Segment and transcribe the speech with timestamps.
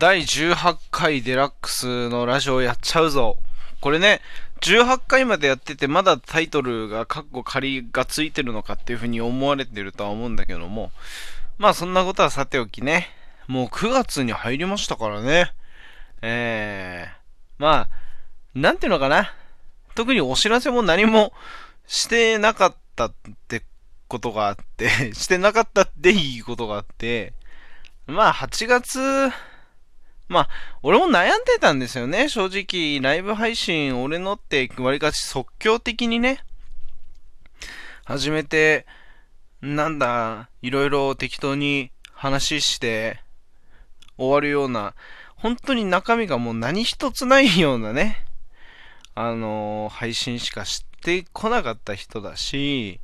[0.00, 3.36] 第18回デラックスのラジオやっちゃうぞ。
[3.82, 4.22] これね、
[4.62, 10.90] 18回までやってて、まだタイトルがカッコ仮がついてるのかっていう風に思われてるとは思うんだけども、
[11.58, 13.08] まあそんなことはさておきね、
[13.46, 15.52] もう9月に入りましたからね。
[16.22, 17.88] えー、まあ、
[18.54, 19.34] なんていうのかな。
[19.94, 21.34] 特にお知らせも何も
[21.86, 23.12] してなかったっ
[23.48, 23.64] て
[24.08, 27.34] ことがあってしてなかったっていいことがあって、
[28.06, 29.30] まあ8月、
[30.30, 30.48] まあ、
[30.84, 32.28] 俺も悩んでたんですよね。
[32.28, 36.44] 正直、ライブ配信、俺のってわりかし即興的にね、
[38.04, 38.86] 始めて、
[39.60, 43.20] なんだ、いろいろ適当に話して
[44.18, 44.94] 終わるような、
[45.34, 48.24] 本当に中身がもう何一つないようなね、
[49.16, 53.00] あのー、配信しかしてこなかった人だし、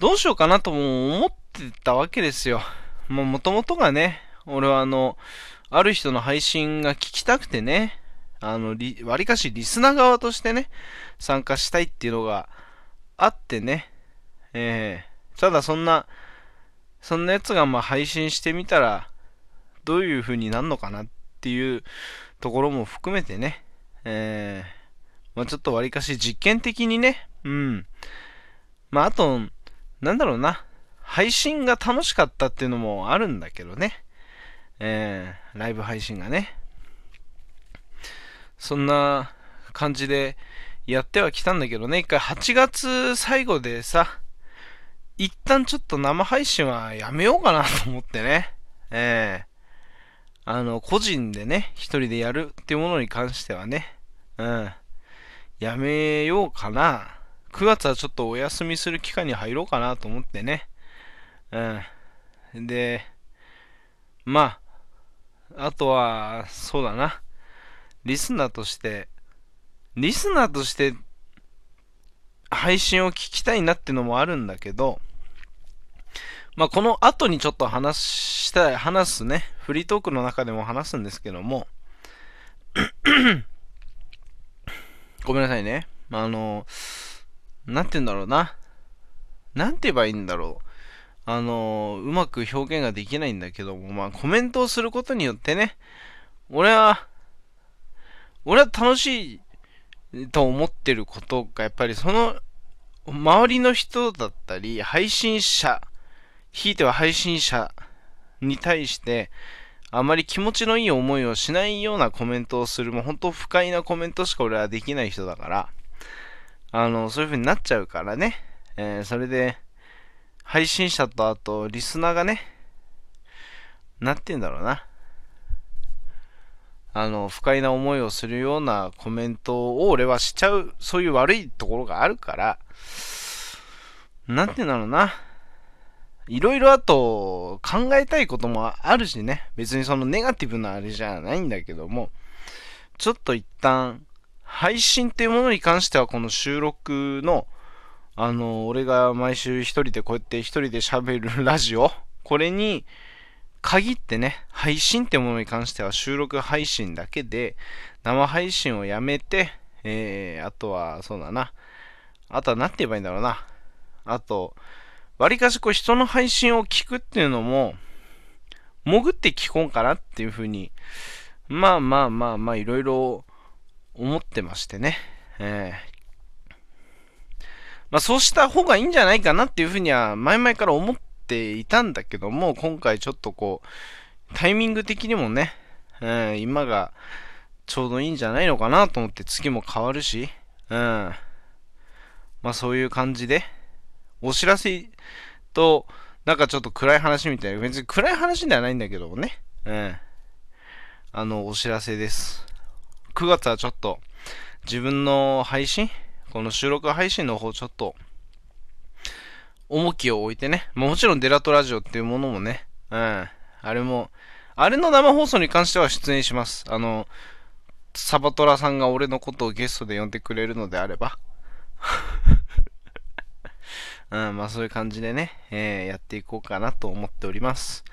[0.00, 2.62] どうしようかなとも思ってたわけですよ。
[3.08, 5.18] もう元々がね、俺はあの、
[5.70, 8.00] ある人の配信が聞きたくてね、
[8.40, 10.70] あの、わりかしリスナー側としてね、
[11.18, 12.48] 参加したいっていうのが
[13.16, 13.90] あってね、
[14.52, 16.06] えー、ただそんな、
[17.00, 19.10] そんなやつがまあ配信してみたら、
[19.84, 21.06] どういう風になるのかなっ
[21.40, 21.82] ていう
[22.40, 23.62] ところも含めてね、
[24.04, 24.78] えー、
[25.34, 27.86] まあ、ちょっとわりかし実験的にね、うん。
[28.90, 29.40] まあ、あと、
[30.00, 30.64] なんだろうな、
[31.02, 34.04] 配信が楽しかったっていうのもあるんだけどね。
[34.80, 36.54] えー、ライブ配信がね。
[38.58, 39.32] そんな
[39.72, 40.36] 感じで
[40.86, 44.18] やってはきたんだけどね、一回8月最後でさ、
[45.16, 48.54] 一旦ちょっと生配信はやめようかなと思ってね。
[48.90, 53.94] えー、あの、個人でね、一人でやるっていうものに関してはね、
[54.38, 54.72] うん。
[55.58, 57.18] やめようかな。
[57.52, 60.68] 9月はちょっとお休みする期間に入ろうかなと思ってね。
[61.50, 62.66] うん。
[62.66, 63.04] で、
[64.24, 64.60] まあ、
[65.56, 67.20] あとは、そうだな。
[68.04, 69.08] リスナーとして、
[69.96, 70.94] リスナーとして
[72.50, 75.00] 配信を聞きたいなってのもあるんだけど、
[76.56, 81.66] まあ、この後にちょっと話したい、話すね、フリートークの中でも話すんですけども、
[85.24, 85.86] ごめんなさいね。
[86.10, 86.66] あの、
[87.66, 88.56] なんて言うんだろうな。
[89.54, 90.67] なんて言えばいいんだろう。
[91.30, 95.76] あの、うまく表現ができないんだけども、まあ、コメントをすることによってね、
[96.48, 97.06] 俺は、
[98.46, 99.42] 俺は楽し
[100.14, 102.36] いと思ってることが、やっぱりその、
[103.06, 105.82] 周りの人だったり、配信者、
[106.50, 107.74] ひいては配信者
[108.40, 109.30] に対して、
[109.90, 115.68] あまり気持ちのいい思いをしないようなコメントをする、もう本当不快なコメントしか俺はできない人だから、
[116.72, 118.36] あの、そういう風になっちゃうからね、
[118.78, 119.58] えー、それで、
[120.50, 122.40] 配信者とあと、リスナーがね、
[124.00, 124.82] なって言うんだろうな。
[126.94, 132.58] あの、不快な思いをするようなコメントを俺はしちゃう、そういう悪いところがあるから、
[134.26, 135.12] なんて言うんだろうな。
[136.28, 139.50] いろいろあと考えたいこともあるしね。
[139.54, 142.08] 別にそのネガティブなあれじゃないんだけども、
[142.96, 144.06] ちょっと一旦、
[144.44, 147.46] 配信っていうものに関してはこの収録の、
[148.20, 151.92] あの、俺が毎週一人でこうやって一人で喋るラジオ、
[152.24, 152.84] これに
[153.62, 157.54] 限ってね、配信ってものに関しては収録配信だけで、
[158.02, 159.52] 生配信をやめて、
[159.84, 161.52] えー、あとは、そうだな。
[162.28, 163.46] あとは何て言えばいいんだろうな。
[164.04, 164.56] あと、
[165.18, 167.76] わりかしこう人の配信を聞くっていうのも、
[168.84, 170.72] 潜って聞こうかなっていうふうに、
[171.46, 173.24] まあまあまあまあいろいろ
[173.94, 174.96] 思ってましてね。
[175.38, 175.97] えー、
[177.90, 180.96] まあそうした方がいいんじゃないかなっていうふうには前々から思っ
[181.26, 185.52] ていたんだけども、今回ちょっとこう、タイミング的にもね、
[186.00, 186.92] えー、今が
[187.66, 190.28] ちょうどいいんじゃないのかなと思って月も変わるし、
[190.70, 190.78] うん。
[192.42, 193.44] まあそういう感じで、
[194.20, 194.86] お知らせ
[195.54, 195.86] と、
[196.24, 199.38] なんかちょっと暗い話みたいな、別に暗い話ではないんだけどもね。
[199.64, 199.96] うん。
[201.12, 202.46] あの、お知らせです。
[203.14, 203.98] 9月はちょっと、
[204.64, 205.90] 自分の配信
[206.30, 207.94] この収録配信の方ちょっと、
[209.70, 210.68] 重きを置いてね。
[210.74, 212.66] もちろんデラトラジオっていうものもね。
[212.90, 213.28] うん。
[213.60, 214.10] あれも、
[214.56, 216.64] あれの生放送に関しては出演します。
[216.68, 217.06] あの、
[217.94, 221.18] サバトラさんが俺のことをゲストで呼んでくれるのであれば。
[224.10, 227.84] うん、まあそういう感じでね、えー、やっていこうかなと思っております。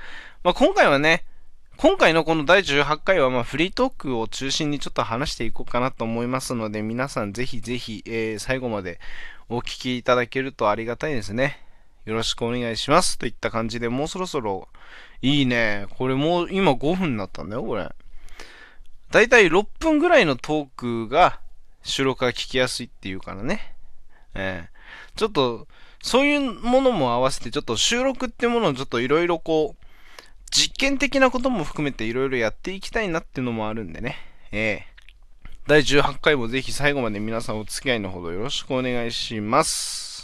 [0.44, 1.26] まあ今回はね、
[1.78, 8.98] 今回のこの第18回はまフリートークを中心にちょっと話していこうかなと思いますので、皆さんぜひぜひ、えー、最後まで
[9.50, 11.62] お聞きいただけるとありがたいですね。
[12.06, 14.70] よろしくお願いしますといった感じで、もうそろそろ、
[15.22, 15.88] いいね。
[15.98, 17.90] これもう今5分になったんだよ、これ。
[19.12, 21.42] だいたい6分ぐらいのトークが
[21.84, 23.76] 収録が聞きやすいっていうからね。
[24.34, 24.76] ええ
[25.18, 25.68] ちょっと、
[26.02, 29.85] そういうものも合わせて、ちょっと収録ってものをちょっといろいろこう、
[30.58, 34.16] 実験的なことも含めていろいろやっていきたいなっていうのもあるんでね。
[34.54, 34.96] ええ
[35.68, 40.15] 第18回もぜひ最後まで皆さんお付き合いのほどよろしくお願いします。